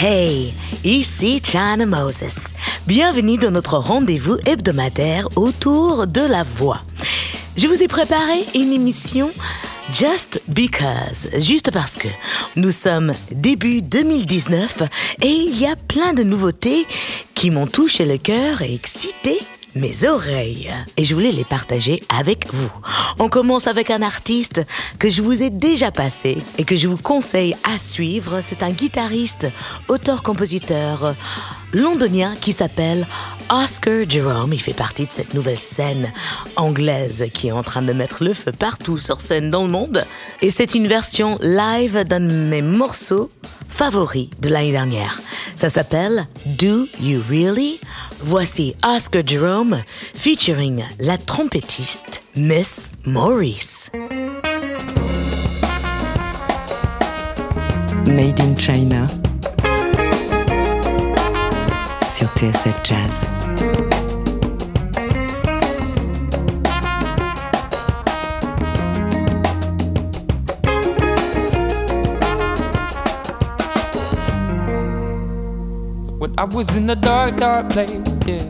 [0.00, 0.52] Hey,
[0.82, 2.48] ici China Moses.
[2.86, 6.80] Bienvenue dans notre rendez-vous hebdomadaire autour de la voix.
[7.56, 9.30] Je vous ai préparé une émission
[9.92, 12.08] Just Because, juste parce que
[12.56, 14.82] nous sommes début 2019
[15.22, 16.84] et il y a plein de nouveautés
[17.34, 19.38] qui m'ont touché le cœur et excité
[19.76, 20.72] mes oreilles.
[20.96, 22.70] Et je voulais les partager avec vous.
[23.18, 24.62] On commence avec un artiste
[24.98, 28.40] que je vous ai déjà passé et que je vous conseille à suivre.
[28.42, 29.46] C'est un guitariste,
[29.88, 31.14] auteur-compositeur
[31.72, 33.06] londonien qui s'appelle
[33.50, 34.52] Oscar Jerome.
[34.52, 36.12] Il fait partie de cette nouvelle scène
[36.56, 40.04] anglaise qui est en train de mettre le feu partout sur scène dans le monde.
[40.42, 43.28] Et c'est une version live d'un de mes morceaux
[43.68, 45.20] favoris de l'année dernière.
[45.54, 47.80] Ça s'appelle Do You Really?
[48.22, 49.82] Voici Oscar Jerome
[50.14, 53.90] featuring la trompettiste Miss Maurice.
[58.06, 59.06] Made in China
[62.16, 63.26] sur TSF Jazz.
[76.18, 77.90] When I was in a dark, dark place,
[78.24, 78.40] yeah.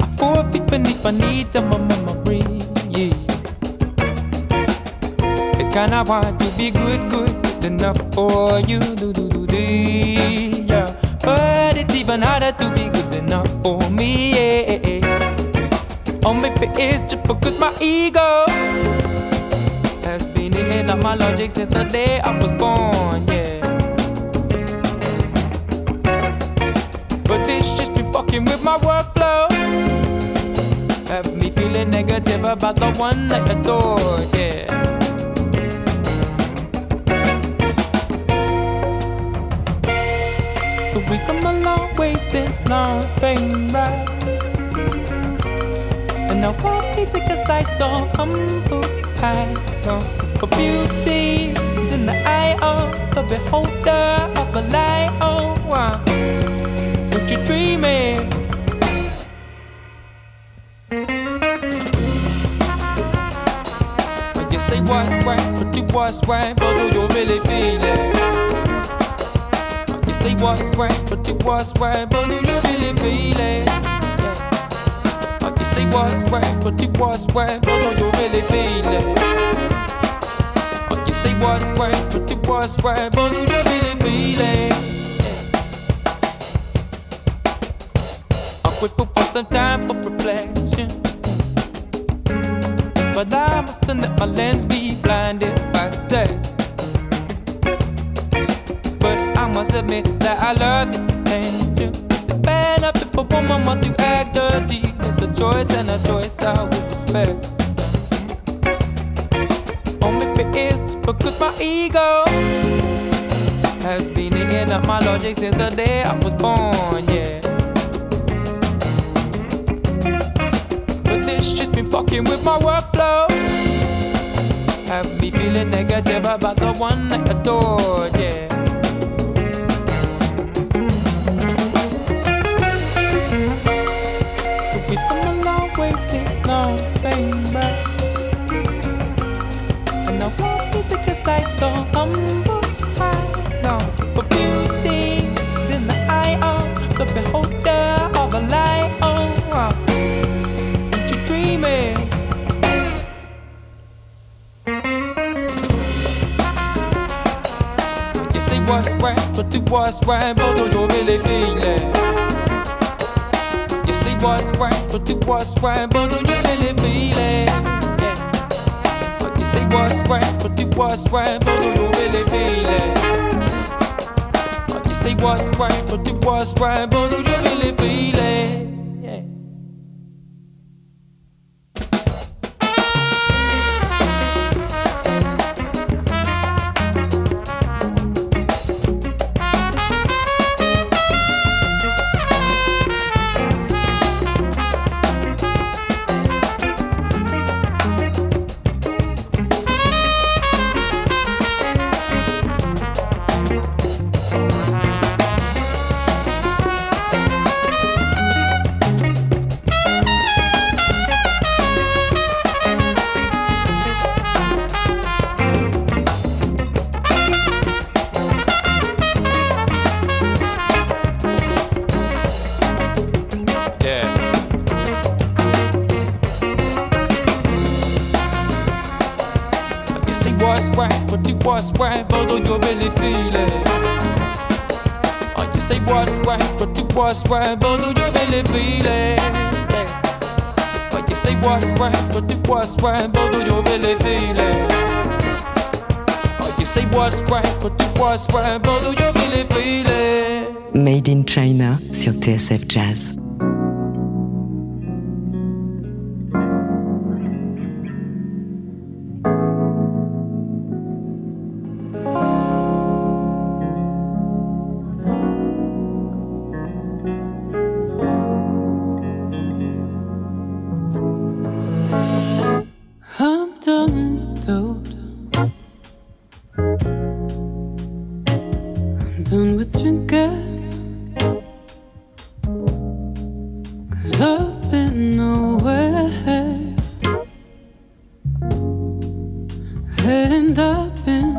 [0.00, 2.44] I forfeit beneath my needs and my memory,
[2.90, 3.12] yeah.
[5.58, 10.45] It's kinda hard to be good, good, good enough for you, do, do, do, do,
[12.46, 15.00] harder to be good enough for me, yeah.
[16.24, 18.44] Or maybe it's just because my ego
[20.04, 23.60] has been eating up my logic since the day I was born, yeah.
[27.24, 29.50] But this just been fucking with my workflow.
[31.08, 34.85] Have me feeling negative about the one I adore, yeah.
[42.18, 44.08] Since nothing right.
[46.28, 48.82] And now what we take a slice of humble
[49.16, 49.54] pie.
[50.38, 55.10] For beauty is in the eye of the beholder of a light.
[55.20, 55.56] Oh.
[55.68, 58.30] What you dreaming?
[64.34, 68.05] When you say what's right, but do what's right, but do you really feel it?
[70.26, 73.64] Say what's right, but do what's right, but do you really feel it?
[73.64, 75.54] Yeah.
[75.56, 79.04] You say what's right, but do what's right, but do you really feel it?
[81.06, 84.74] You say what's right, but do what's right, but do you really feel it?
[88.64, 90.88] I'm grateful for some time for reflection.
[93.14, 96.45] But I mustn't let my lens be blinded by sight.
[99.74, 101.92] Admit that I love the attention.
[102.42, 104.82] Man up if a woman wants to act dirty.
[105.00, 107.52] It's a choice and a choice I will respect.
[110.02, 112.24] Only maybe it's just because my ego
[113.82, 117.40] has been eating up my logic since the day I was born, yeah.
[121.04, 123.30] But this just been fucking with my workflow.
[124.86, 128.55] Have me feeling negative about the one I adore, yeah.
[159.50, 161.82] Do what's right, but do you really feel it?
[163.86, 167.48] You say what's right, but do what's right, but do you really feel it?
[168.00, 169.38] Yeah.
[169.38, 172.98] You say what's right, but do what's right, but do you really feel it?
[174.86, 178.65] You say what's right, but do what's right, but do you really feel it?
[252.76, 253.15] jazz.
[290.46, 291.35] end up in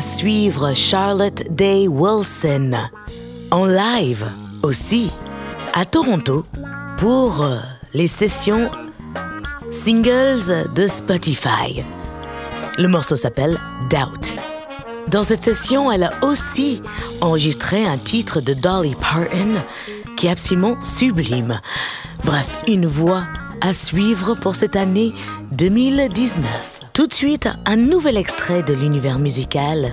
[0.00, 2.72] suivre, Charlotte Day Wilson,
[3.50, 4.26] en live
[4.62, 5.10] aussi
[5.74, 6.44] à Toronto
[6.96, 7.56] pour euh,
[7.92, 8.70] les sessions
[9.70, 11.84] singles de Spotify.
[12.78, 13.58] Le morceau s'appelle
[13.90, 14.36] Doubt.
[15.08, 16.82] Dans cette session, elle a aussi
[17.20, 19.60] enregistré un titre de Dolly Parton
[20.16, 21.60] qui est absolument sublime.
[22.24, 23.24] Bref, une voix
[23.60, 25.12] à suivre pour cette année
[25.52, 26.79] 2019.
[26.92, 29.92] Tout de suite, un nouvel extrait de l'univers musical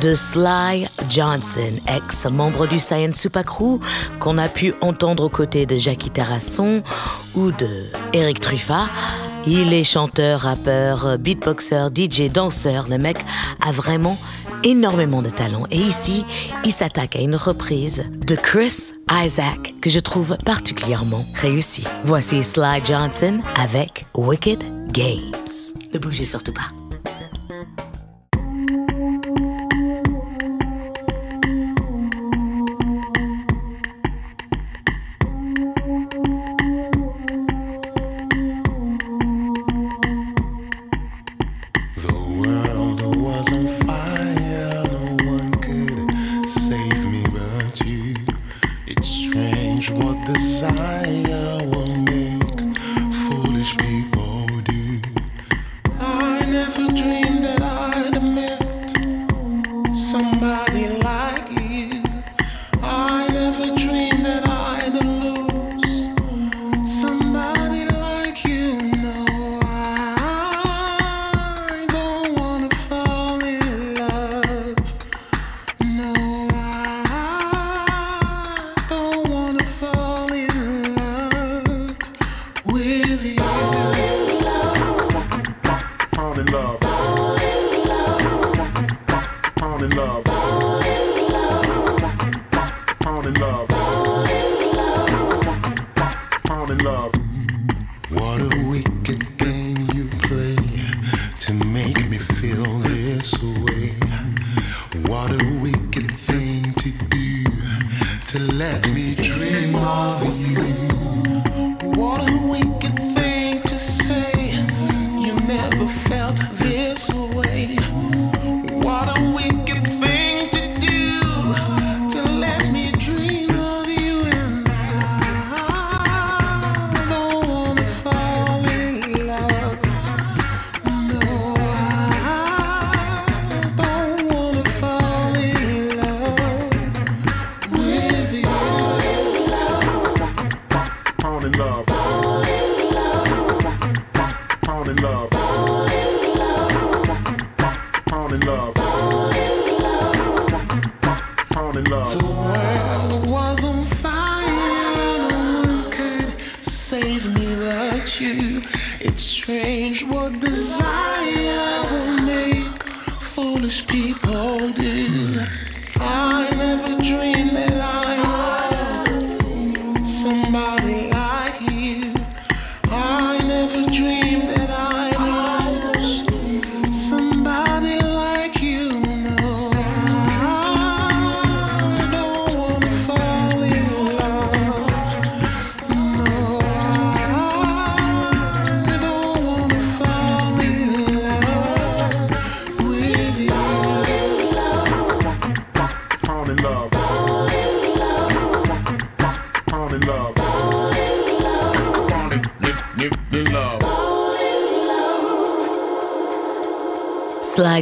[0.00, 3.78] de Sly Johnson, ex-membre du Science Super Crew,
[4.20, 6.82] qu'on a pu entendre aux côtés de Jackie Tarasson
[7.34, 8.88] ou de Eric Truffat.
[9.46, 12.86] Il est chanteur, rappeur, beatboxer, DJ, danseur.
[12.88, 13.18] Le mec
[13.66, 14.18] a vraiment
[14.64, 15.64] énormément de talent.
[15.70, 16.24] Et ici,
[16.64, 21.86] il s'attaque à une reprise de Chris Isaac que je trouve particulièrement réussie.
[22.04, 25.72] Voici Sly Johnson avec Wicked Games.
[25.92, 26.81] Ne bougez surtout pas.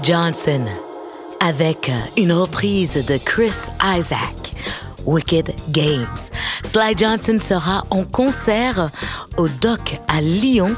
[0.02, 0.64] Johnson
[1.40, 4.54] avec une reprise de Chris Isaac,
[5.07, 6.16] Wicked Games.
[6.62, 8.88] Sly Johnson sera en concert
[9.37, 10.75] au Doc à Lyon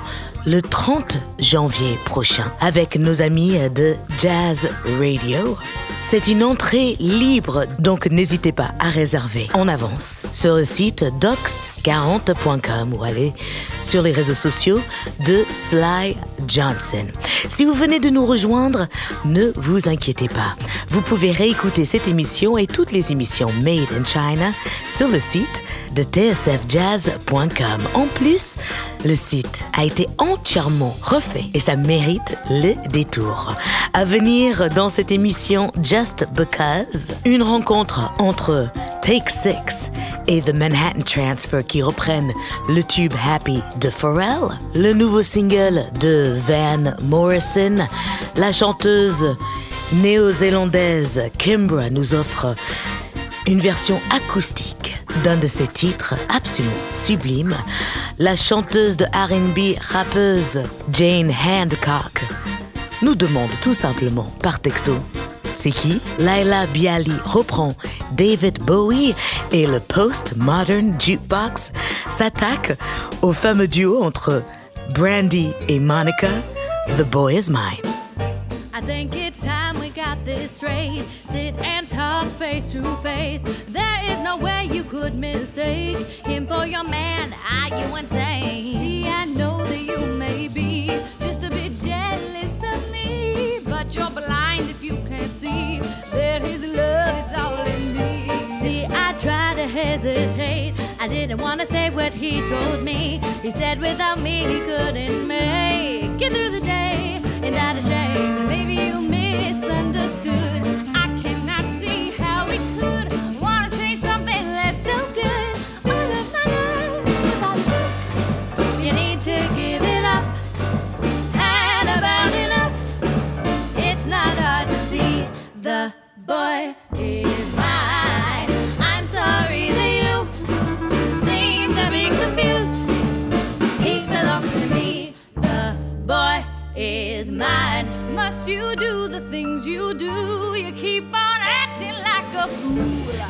[0.47, 5.57] le 30 janvier prochain avec nos amis de Jazz Radio.
[6.02, 12.92] C'est une entrée libre, donc n'hésitez pas à réserver en avance sur le site docs40.com
[12.92, 13.32] ou aller
[13.80, 14.80] sur les réseaux sociaux
[15.25, 16.16] de Sly
[16.47, 17.06] Johnson.
[17.49, 18.88] Si vous venez de nous rejoindre,
[19.25, 20.56] ne vous inquiétez pas.
[20.88, 24.50] Vous pouvez réécouter cette émission et toutes les émissions Made in China
[24.88, 25.62] sur le site
[25.94, 27.80] de tsfjazz.com.
[27.94, 28.56] En plus,
[29.04, 33.54] le site a été entièrement refait et ça mérite le détour.
[33.92, 38.68] À venir dans cette émission Just Because, une rencontre entre
[39.02, 39.90] Take Six
[40.26, 42.32] et The Manhattan Transfer qui reprennent
[42.68, 47.87] le tube Happy de Pharrell, le nouveau single de Van Morrison,
[48.37, 49.37] la chanteuse
[49.92, 52.54] néo-zélandaise Kimbra nous offre
[53.47, 57.57] une version acoustique d'un de ses titres absolument sublimes,
[58.19, 62.23] la chanteuse de RB rappeuse Jane Hancock
[63.03, 64.97] nous demande tout simplement par texto
[65.53, 66.01] c'est qui?
[66.19, 67.75] Laila Bialy reprend
[68.13, 69.15] David Bowie
[69.53, 71.73] et le post-modern jukebox
[72.09, 72.79] s'attaque
[73.23, 74.43] au fameux duo entre
[74.95, 76.29] Brandy et Monica,
[76.97, 77.93] The Boy Is Mine.
[80.14, 81.02] Got this straight.
[81.25, 83.42] Sit and talk face to face.
[83.69, 87.35] There is no way you could mistake him for your man.
[87.50, 88.78] Are you insane?
[88.78, 90.88] See, I know that you may be
[91.21, 95.81] just a bit jealous of me, but you're blind if you can't see
[96.12, 98.61] that his love is all in me.
[98.61, 100.75] See, I tried to hesitate.
[101.00, 103.21] I didn't want to say what he told me.
[103.42, 107.21] He said without me he couldn't make it through the day.
[107.42, 108.47] Ain't that a shame?
[108.47, 109.00] Maybe you
[109.62, 110.82] misunderstood.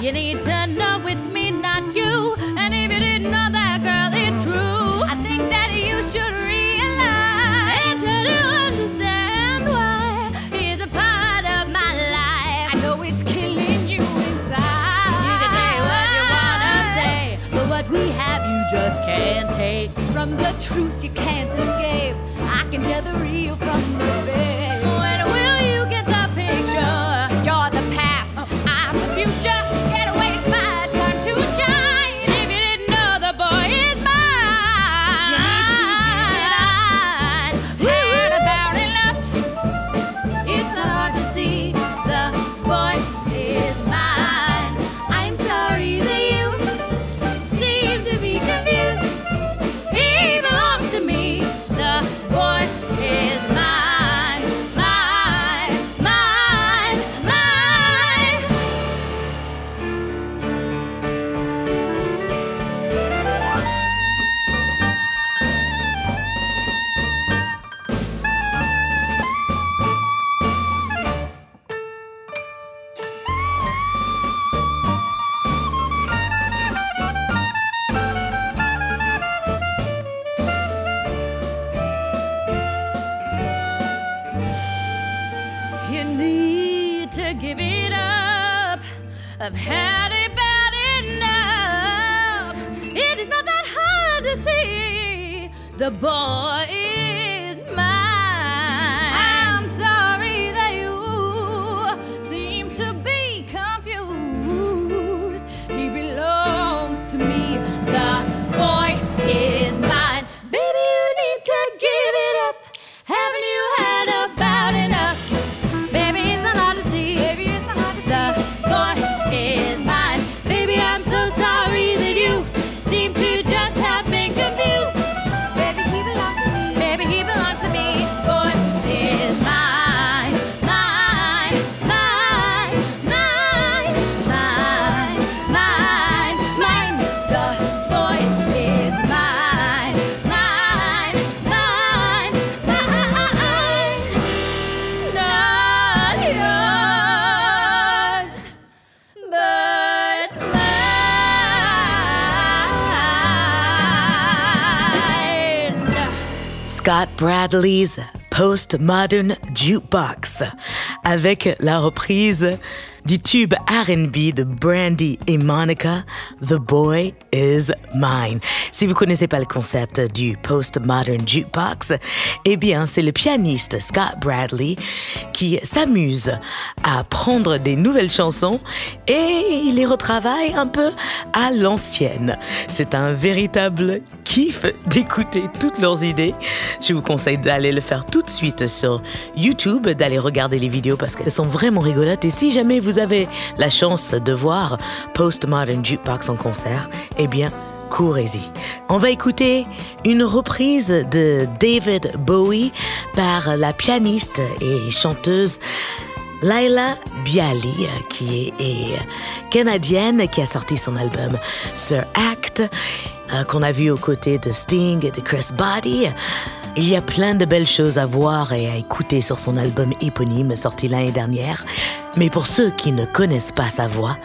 [0.03, 2.35] You need to know it's me, not you.
[2.59, 5.07] And if you didn't know that, girl, it's true.
[5.07, 11.95] I think that you should realize that you understand why he's a part of my
[12.11, 12.75] life.
[12.75, 15.23] I know it's killing you inside.
[15.23, 19.93] You can say what you wanna say, but what we have you just can't take.
[20.11, 22.17] From the truth you can't escape.
[22.43, 23.92] I can tell the real from
[157.17, 157.99] Bradley's
[158.31, 160.43] Postmodern Jukebox
[161.05, 162.59] avec la reprise
[163.07, 166.05] du tube R&B de Brandy et Monica,
[166.41, 168.39] The Boy Is Mine.
[168.71, 171.93] Si vous connaissez pas le concept du Postmodern Jukebox,
[172.45, 174.77] eh bien, c'est le pianiste Scott Bradley
[175.33, 176.33] qui s'amuse
[176.85, 178.61] à prendre des nouvelles chansons
[179.09, 180.91] et il les retravaille un peu
[181.33, 182.39] à l'ancienne.
[182.69, 186.35] C'est un véritable kiff d'écouter toutes leurs idées.
[186.81, 189.03] Je vous conseille d'aller le faire tout de suite sur
[189.37, 192.25] YouTube, d'aller regarder les vidéos parce qu'elles sont vraiment rigolotes.
[192.25, 193.29] Et si jamais vous avez
[193.59, 194.79] la chance de voir
[195.15, 197.51] Postmodern Jukebox en concert, eh bien,
[197.91, 198.41] courez-y.
[198.89, 199.67] On va écouter
[200.05, 202.73] une reprise de David Bowie
[203.15, 205.59] par la pianiste et chanteuse
[206.43, 208.99] Laila Bialy, qui est, est
[209.51, 211.39] canadienne, qui a sorti son album
[211.75, 212.63] Sir Act,
[213.33, 216.09] euh, qu'on a vu aux côtés de Sting et de Chris Body.
[216.75, 219.93] Il y a plein de belles choses à voir et à écouter sur son album
[220.01, 221.67] éponyme sorti l'année dernière.
[222.17, 224.17] Mais pour ceux qui ne connaissent pas sa voix,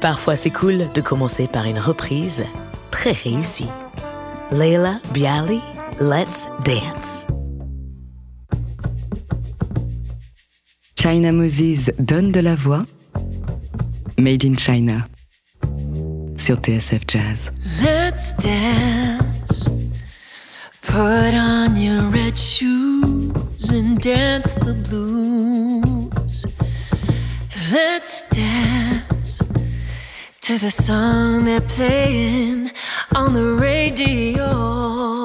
[0.00, 2.46] parfois c'est cool de commencer par une reprise
[2.90, 3.68] très réussie.
[4.50, 5.60] Leila Bialy,
[6.00, 7.26] Let's Dance.
[10.98, 12.84] China Moses donne de la voix.
[14.18, 15.06] Made in China.
[16.36, 17.52] Sur TSF Jazz.
[17.82, 19.29] Let's dance.
[20.90, 26.44] Put on your red shoes and dance the blues.
[27.70, 29.38] Let's dance
[30.40, 32.72] to the song they're playing
[33.14, 35.19] on the radio.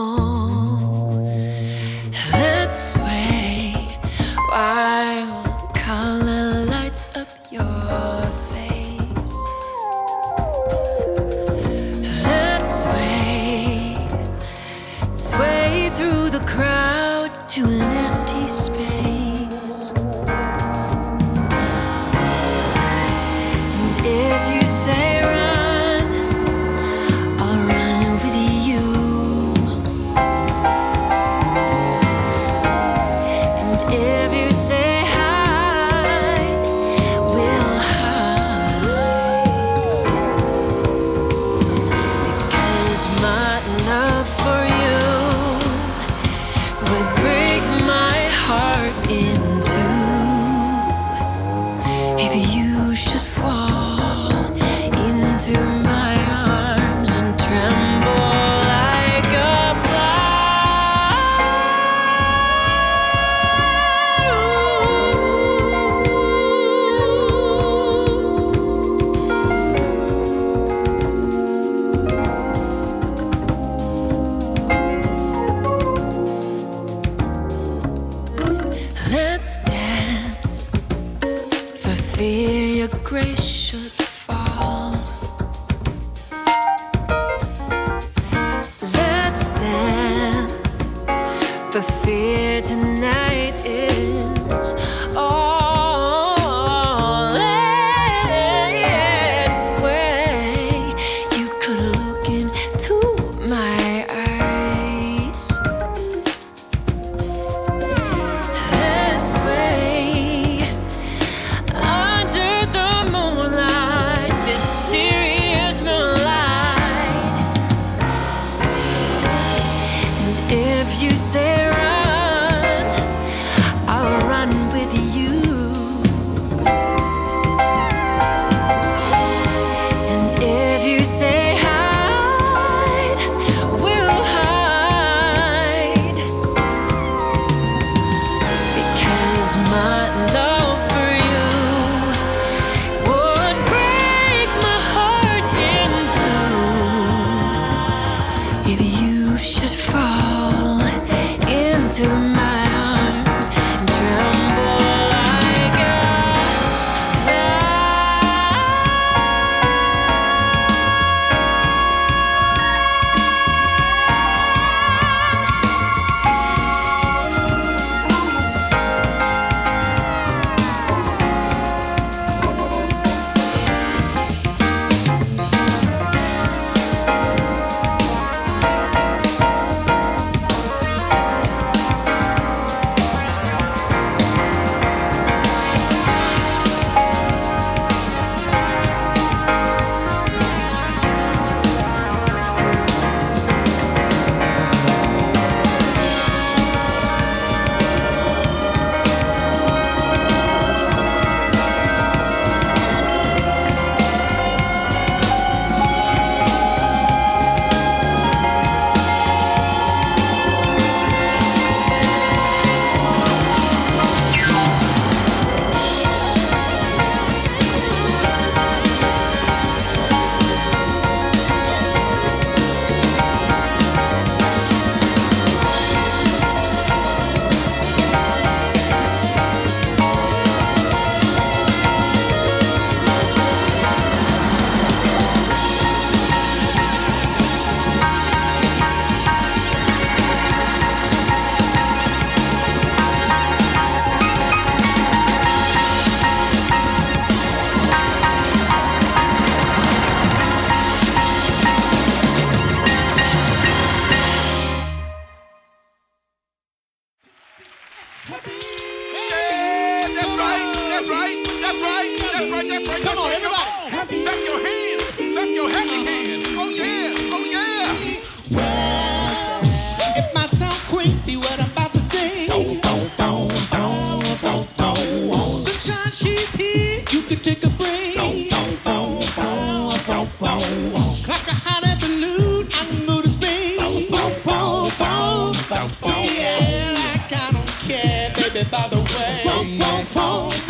[290.05, 290.64] phone.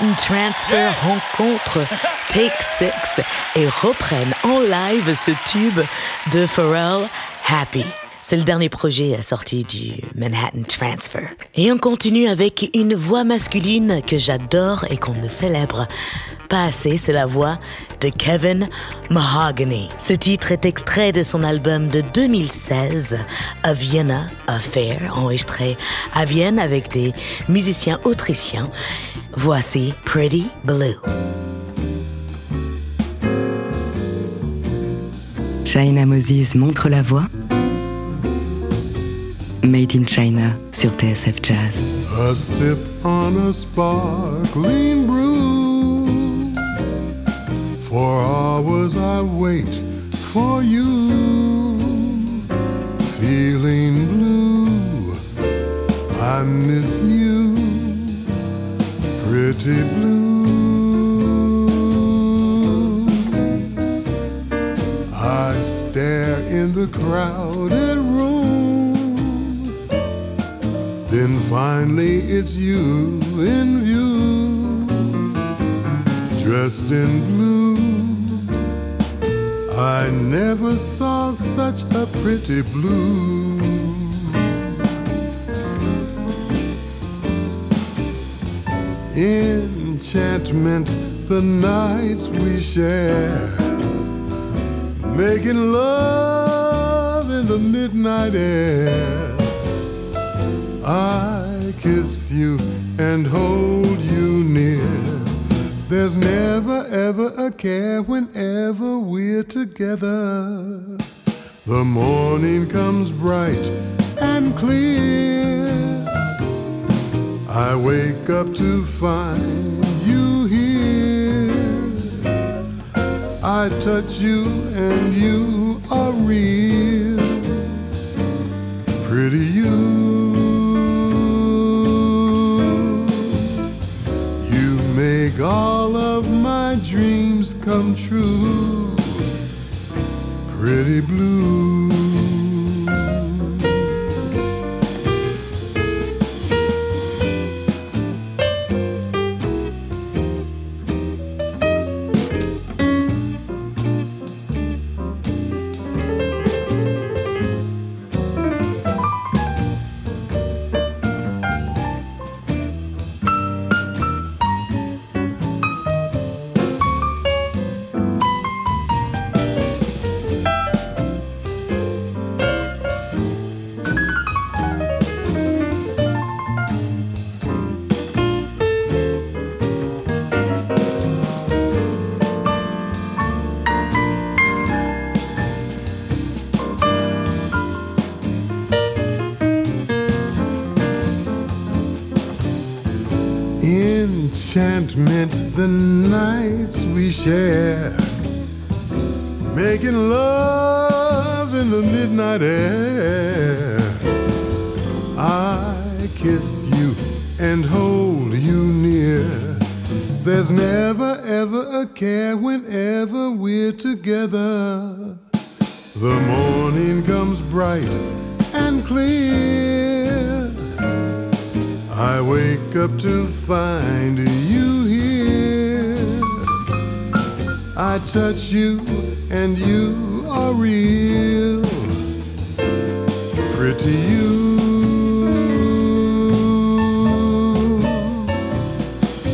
[0.00, 1.78] Manhattan Transfer rencontre
[2.28, 3.22] Take Six
[3.56, 5.80] et reprennent en live ce tube
[6.32, 7.06] de Pharrell,
[7.48, 7.84] Happy.
[8.18, 11.28] C'est le dernier projet sorti du Manhattan Transfer.
[11.54, 15.86] Et on continue avec une voix masculine que j'adore et qu'on ne célèbre
[16.50, 17.58] pas assez, c'est la voix
[18.00, 18.68] de Kevin
[19.08, 19.88] Mahogany.
[20.00, 23.18] Ce titre est extrait de son album de 2016,
[23.62, 25.78] A Vienna Affair, enregistré
[26.12, 27.14] à Vienne avec des
[27.48, 28.68] musiciens autrichiens.
[29.36, 30.96] Voici Pretty Blue.
[35.64, 37.24] China Moses montre la voix.
[39.62, 41.84] Made in China sur TSF Jazz.
[42.18, 46.52] A sip on a sparkling brew.
[47.82, 49.72] For hours I wait
[50.32, 51.08] for you.
[53.20, 55.14] Feeling blue,
[56.20, 57.19] I miss you.
[59.62, 61.36] Pretty blue.
[65.12, 68.94] I stare in the crowded room.
[71.08, 74.86] Then finally it's you in view,
[76.42, 77.76] dressed in blue.
[79.76, 83.39] I never saw such a pretty blue.
[89.22, 90.86] Enchantment,
[91.28, 93.50] the nights we share
[95.14, 99.36] making love in the midnight air.
[100.82, 102.56] I kiss you
[102.98, 104.88] and hold you near.
[105.90, 110.80] There's never ever a care whenever we're together.
[111.66, 113.68] The morning comes bright
[114.18, 115.29] and clear.
[117.52, 121.50] I wake up to find you here.
[123.42, 127.18] I touch you and you are real.
[129.08, 129.66] Pretty you.
[134.48, 138.94] You make all of my dreams come true.
[140.50, 141.89] Pretty blue.
[195.00, 197.90] Enchantment, the nights we share,
[199.54, 203.78] making love in the midnight air.
[205.16, 206.94] I kiss you
[207.38, 209.24] and hold you near.
[210.22, 215.16] There's never ever a care whenever we're together.
[215.96, 217.94] The morning comes bright
[218.52, 220.52] and clear.
[221.90, 224.39] I wake up to find you
[227.90, 228.78] I touch you
[229.30, 231.66] and you are real.
[233.56, 234.60] Pretty you.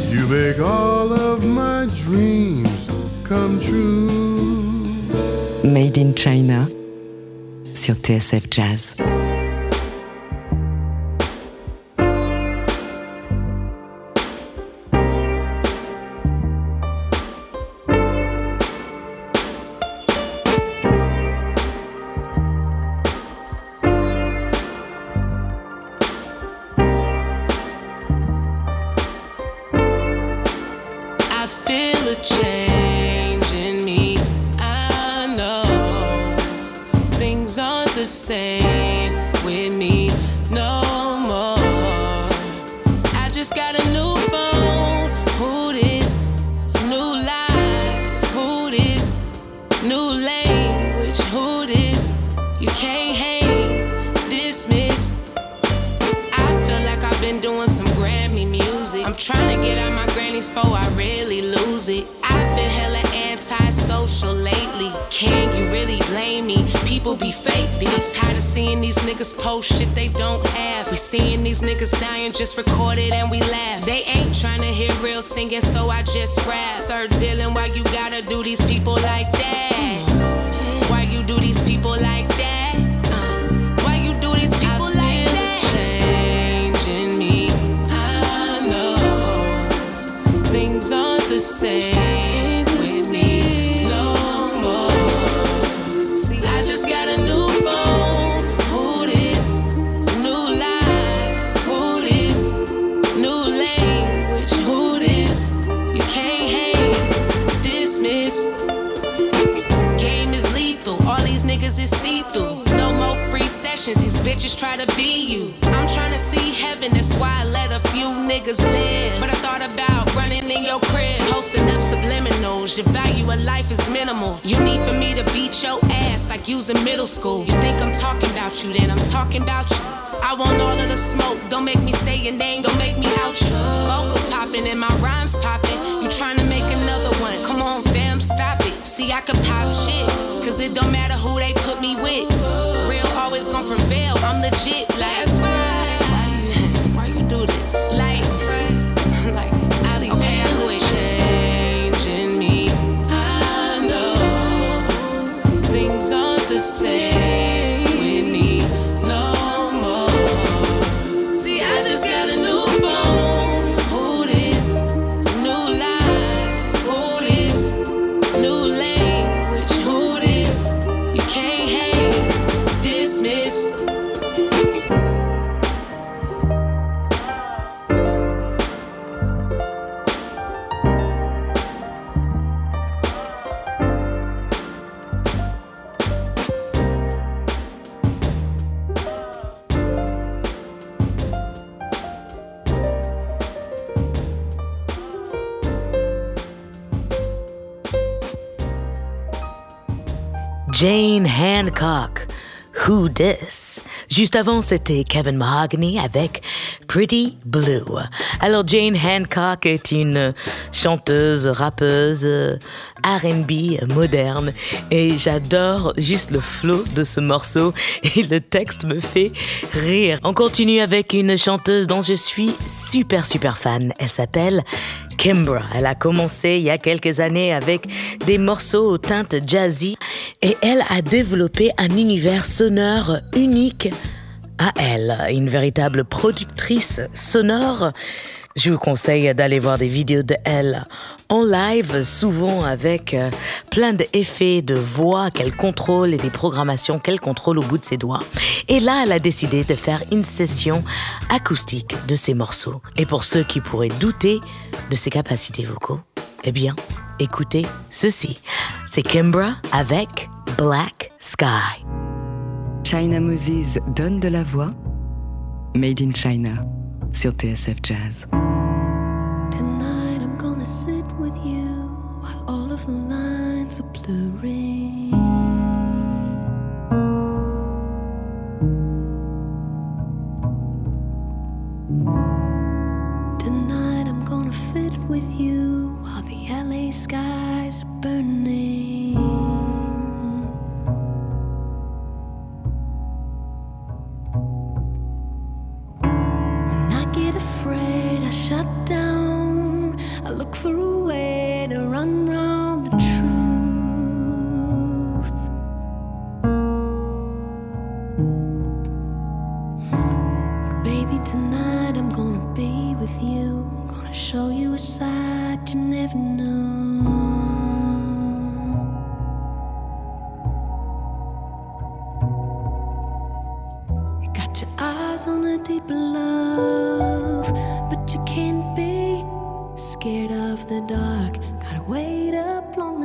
[0.09, 2.89] You make all of my dreams
[3.25, 4.09] come true.
[5.63, 6.67] Made in China
[7.75, 9.16] sur TSF Jazz.
[71.87, 73.85] Niggas dying, just record it and we laugh.
[73.85, 76.71] They ain't trying to hear real singing, so I just rap.
[76.71, 79.46] Sir Dylan, why you gotta do these people like that?
[114.37, 115.55] Bitches try to be you.
[115.63, 116.93] I'm trying to see heaven.
[116.93, 119.19] That's why I let a few niggas live.
[119.19, 122.77] But I thought about running in your crib, posting up subliminals.
[122.77, 124.39] Your value of life is minimal.
[124.45, 125.79] You need for me to beat your
[126.11, 127.45] ass like you was in middle school.
[127.47, 129.79] You think I'm talking about you, then I'm talking about you.
[130.23, 131.39] I want all of the smoke.
[131.49, 132.61] Don't make me say your name.
[132.61, 133.49] Don't make me out you.
[133.89, 135.79] Vocals popping and my rhymes popping.
[136.03, 137.43] You trying to make another one?
[137.47, 138.66] Come on, fam, stop it.
[138.97, 140.09] See, I could pop shit.
[140.43, 142.33] Cause it don't matter who they put me with.
[142.89, 144.15] Real always gonna prevail.
[144.25, 144.89] I'm legit.
[144.97, 146.01] Like, that's right.
[146.95, 147.75] Why you do this?
[147.93, 148.26] Like,
[200.79, 202.27] Jane Hancock.
[202.87, 203.81] Who Dis?
[204.11, 206.43] Juste avant, c'était Kevin Mahogany avec
[206.87, 207.97] Pretty Blue.
[208.41, 210.35] Alors, Jane Hancock est une
[210.73, 212.29] chanteuse, rappeuse,
[213.03, 214.53] RB moderne
[214.91, 217.73] et j'adore juste le flow de ce morceau
[218.03, 219.33] et le texte me fait
[219.73, 220.19] rire.
[220.25, 223.95] On continue avec une chanteuse dont je suis super super fan.
[223.99, 224.63] Elle s'appelle
[225.17, 225.63] Kimbra.
[225.75, 227.87] Elle a commencé il y a quelques années avec
[228.27, 229.97] des morceaux aux teintes jazzy
[230.43, 233.91] et elle a développé un univers sonore unique
[234.59, 237.93] à elle, une véritable productrice sonore.
[238.57, 240.87] Je vous conseille d'aller voir des vidéos de elle
[241.29, 243.31] en live, souvent avec euh,
[243.71, 247.97] plein d'effets de voix qu'elle contrôle et des programmations qu'elle contrôle au bout de ses
[247.97, 248.23] doigts.
[248.69, 250.85] Et là, elle a décidé de faire une session
[251.29, 252.81] acoustique de ses morceaux.
[252.97, 254.41] Et pour ceux qui pourraient douter
[254.91, 256.01] de ses capacités vocaux,
[256.45, 256.75] eh bien,
[257.19, 258.39] écoutez ceci.
[258.87, 261.85] C'est Kimbra avec Black Sky.
[262.85, 264.71] China Moses donne de la voix.
[265.75, 266.65] Made in China
[267.13, 268.27] sur TSF Jazz.
[269.51, 270.96] Tonight I'm gonna sit
[287.07, 287.36] sky.
[325.17, 327.49] eyes on a deep love.
[327.91, 329.25] But you can't be
[329.81, 331.39] scared of the dark.
[331.61, 332.96] Gotta wait up long.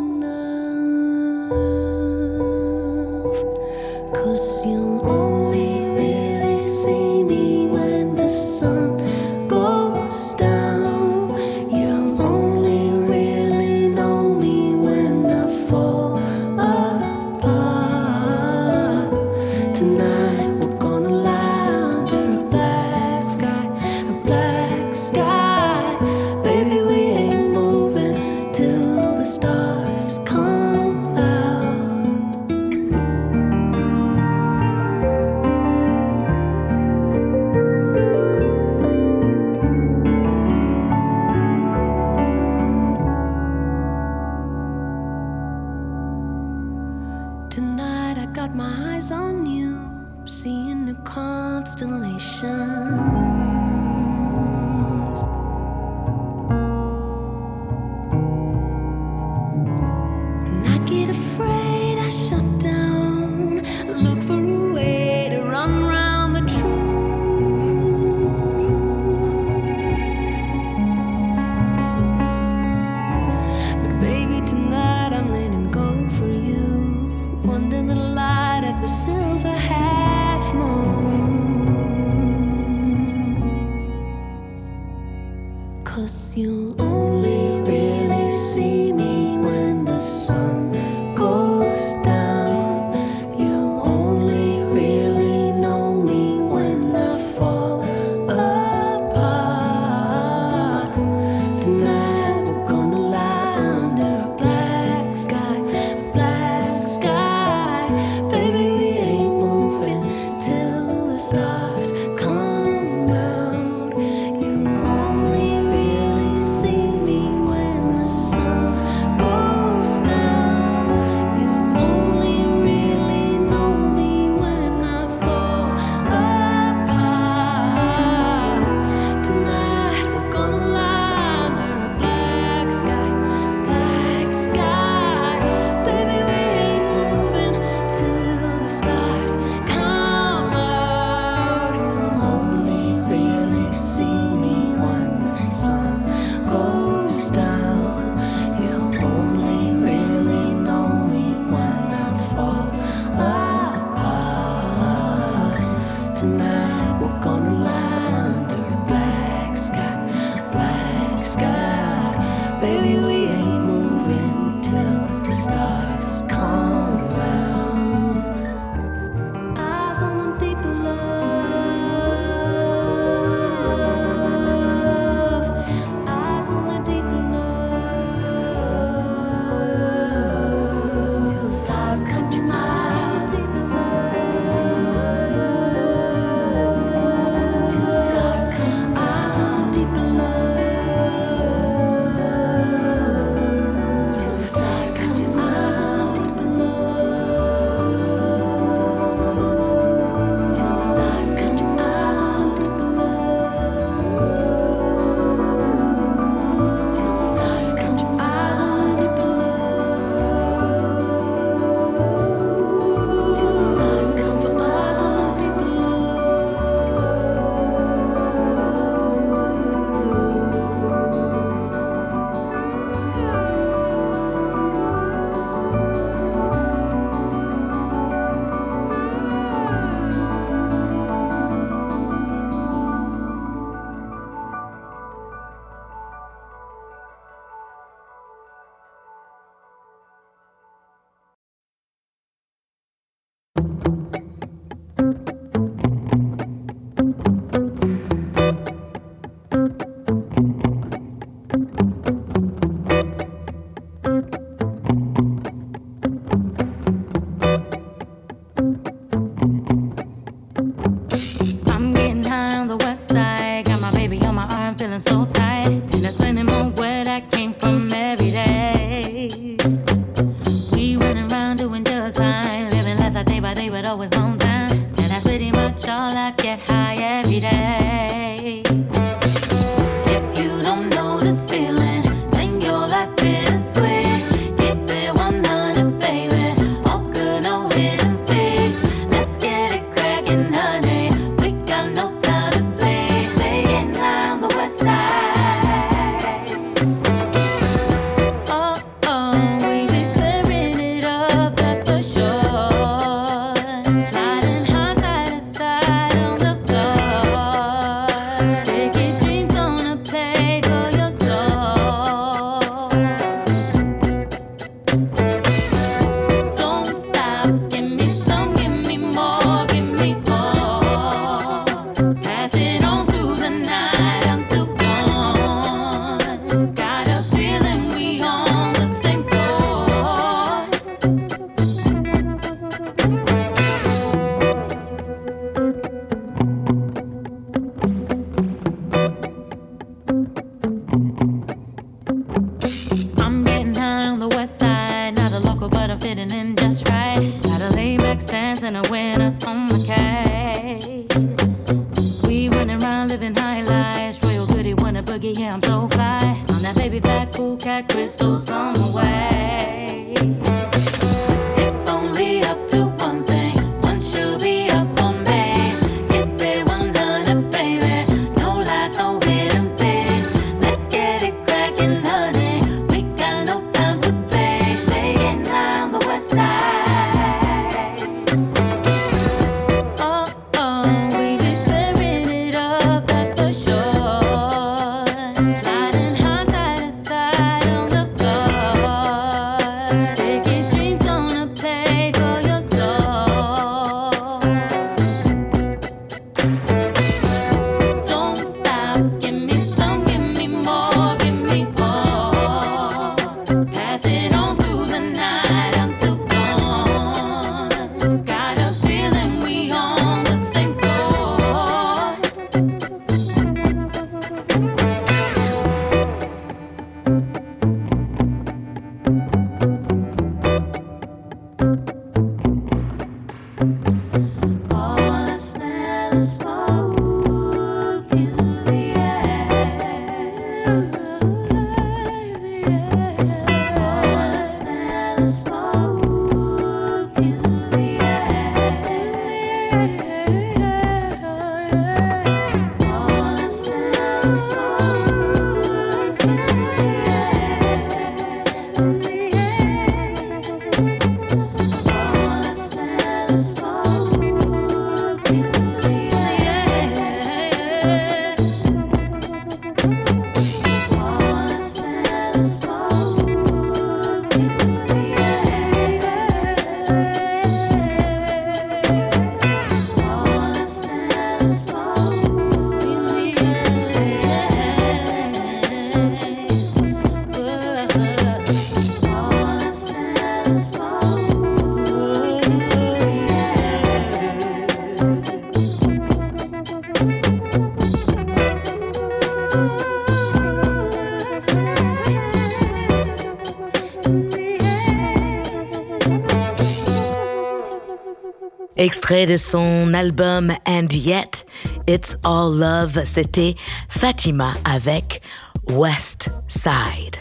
[498.81, 501.45] Extrait de son album And Yet,
[501.87, 503.53] It's All Love, c'était
[503.89, 505.21] Fatima avec
[505.69, 507.17] West Side.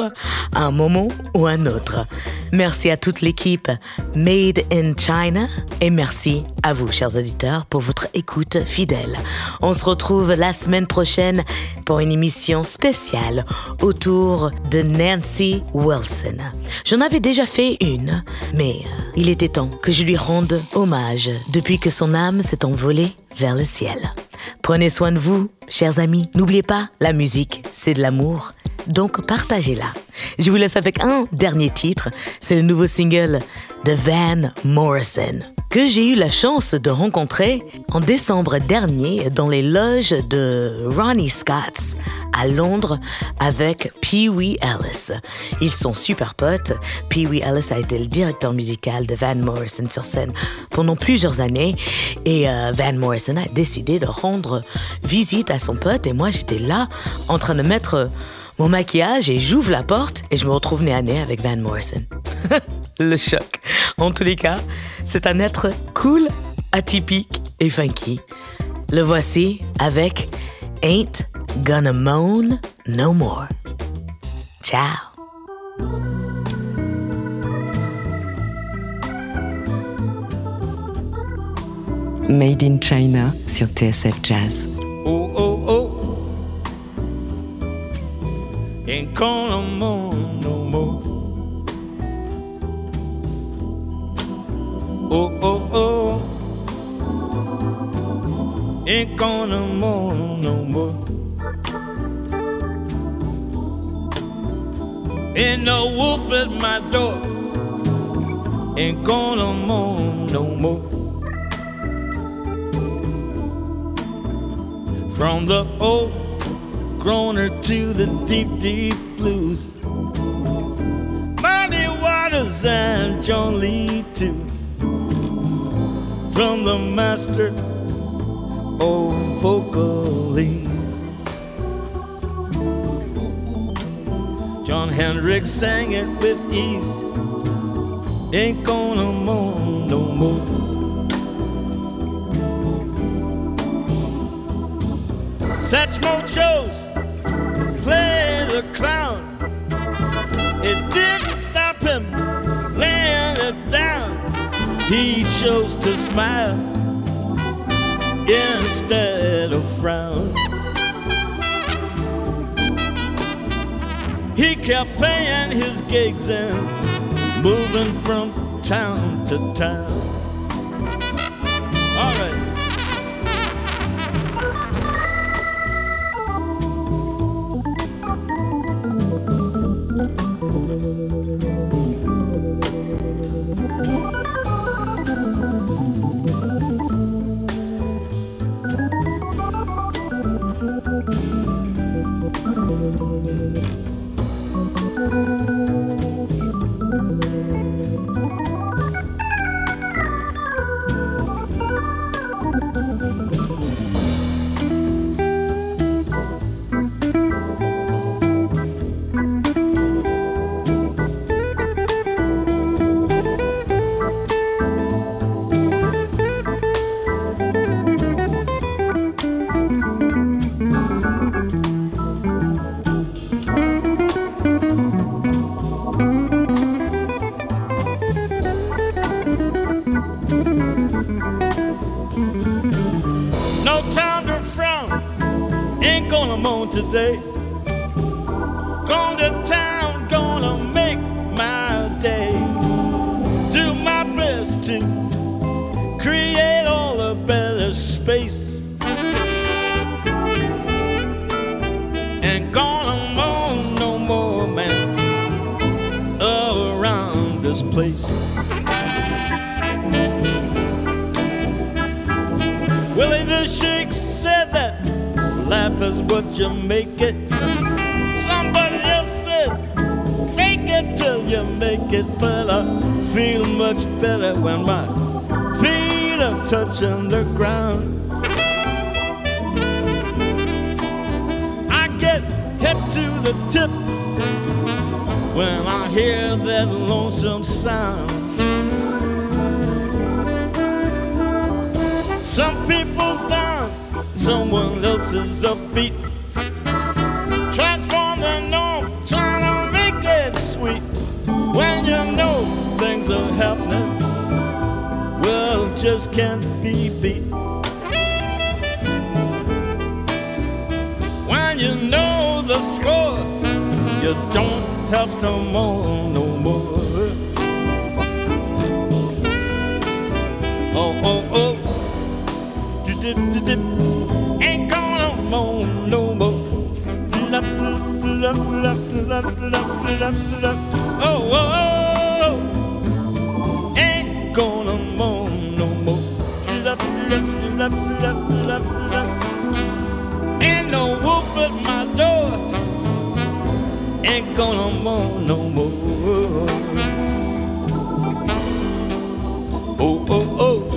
[0.55, 2.07] à un moment ou un autre.
[2.53, 3.71] Merci à toute l'équipe
[4.15, 5.47] Made in China
[5.81, 9.19] et merci à vous, chers auditeurs, pour votre écoute fidèle.
[9.63, 11.45] On se retrouve la semaine prochaine
[11.87, 13.45] pour une émission spéciale
[13.81, 16.37] autour de Nancy Wilson.
[16.85, 18.23] J'en avais déjà fait une,
[18.55, 18.77] mais
[19.17, 23.55] il était temps que je lui rende hommage depuis que son âme s'est envolée vers
[23.55, 23.99] le ciel.
[24.63, 26.29] Prenez soin de vous, chers amis.
[26.35, 28.53] N'oubliez pas, la musique, c'est de l'amour.
[28.87, 29.93] Donc partagez-la.
[30.39, 32.11] Je vous laisse avec un dernier titre.
[32.41, 33.41] C'est le nouveau single
[33.85, 37.63] de Van Morrison que j'ai eu la chance de rencontrer
[37.93, 41.97] en décembre dernier dans les loges de Ronnie Scott's
[42.39, 43.01] à Londres
[43.41, 45.19] avec Pee Wee Ellis.
[45.63, 46.75] Ils sont super potes.
[47.09, 50.35] Pee Wee Ellis a été le directeur musical de Van Morrison sur scène
[50.69, 51.75] pendant plusieurs années
[52.27, 54.63] et euh, Van Morrison a décidé de rendre
[55.03, 56.91] visite à son pote et moi j'étais là
[57.29, 58.11] en train de mettre
[58.59, 61.57] mon maquillage et j'ouvre la porte et je me retrouve nez à nez avec Van
[61.57, 62.03] Morrison.
[62.99, 63.61] Le choc.
[63.99, 64.59] En tous les cas,
[65.05, 66.29] c'est un être cool,
[66.73, 68.21] atypique et funky.
[68.91, 70.29] Le voici avec
[70.83, 71.25] Ain't
[71.65, 73.49] Gonna Moan No More.
[74.63, 75.13] Ciao.
[82.29, 84.69] Made in China sur TSF Jazz.
[85.05, 86.03] Oh, oh, oh.
[88.89, 90.92] Ain't gonna moan no more.
[95.15, 96.13] Oh, oh, oh.
[98.87, 100.95] Ain't gonna moan no more.
[105.37, 107.19] Ain't no wolf at my door.
[108.79, 110.83] Ain't gonna moan no more.
[115.15, 116.13] From the old
[116.99, 119.73] groaner to the deep, deep blues.
[122.63, 124.62] Hendrix and John Lee too.
[126.33, 127.49] From the master
[128.81, 129.13] of
[129.43, 130.67] vocally.
[134.67, 136.91] John Hendricks sang it with ease.
[138.35, 140.41] Ain't gonna moan no more.
[145.61, 146.75] Satchmo shows
[147.83, 149.37] play the clown.
[150.65, 152.32] It didn't stop him.
[154.93, 156.61] He chose to smile
[158.29, 160.35] instead of frown.
[164.37, 170.02] He kept playing his gigs and moving from town to town.
[252.43, 254.99] Ain't gonna moan no more, man,
[256.21, 258.05] around this place.
[262.97, 264.85] Willie the Sheik said that
[265.47, 267.15] life is what you make it.
[268.27, 269.51] Somebody else said,
[270.35, 272.07] fake it till you make it.
[272.19, 272.65] But I
[273.15, 274.85] feel much better when my
[275.61, 278.12] feet are touching the ground.
[285.93, 288.11] Hear that lonesome sound.
[292.25, 293.71] Some people's down,
[294.15, 295.93] someone else's upbeat.
[297.55, 300.83] Transform the norm, trying to make it sweet.
[301.55, 302.47] When you know
[302.79, 303.99] things are happening,
[305.21, 307.23] well, just can't be beat.
[311.29, 313.19] When you know the score,
[314.03, 317.09] you don't helps no more, no more.
[320.75, 321.55] Oh, oh, oh.
[322.85, 323.61] Dip, dip, dip, dip.
[324.43, 326.39] Ain't gonna more, no more.
[331.09, 331.53] Oh, oh,
[332.27, 332.37] oh.
[333.79, 335.31] Ain't gonna more,
[335.61, 336.05] no more.
[340.43, 341.62] Ain't no wolf but
[344.13, 345.73] Ain't gonna moan no more.
[349.81, 350.69] Oh, oh, oh.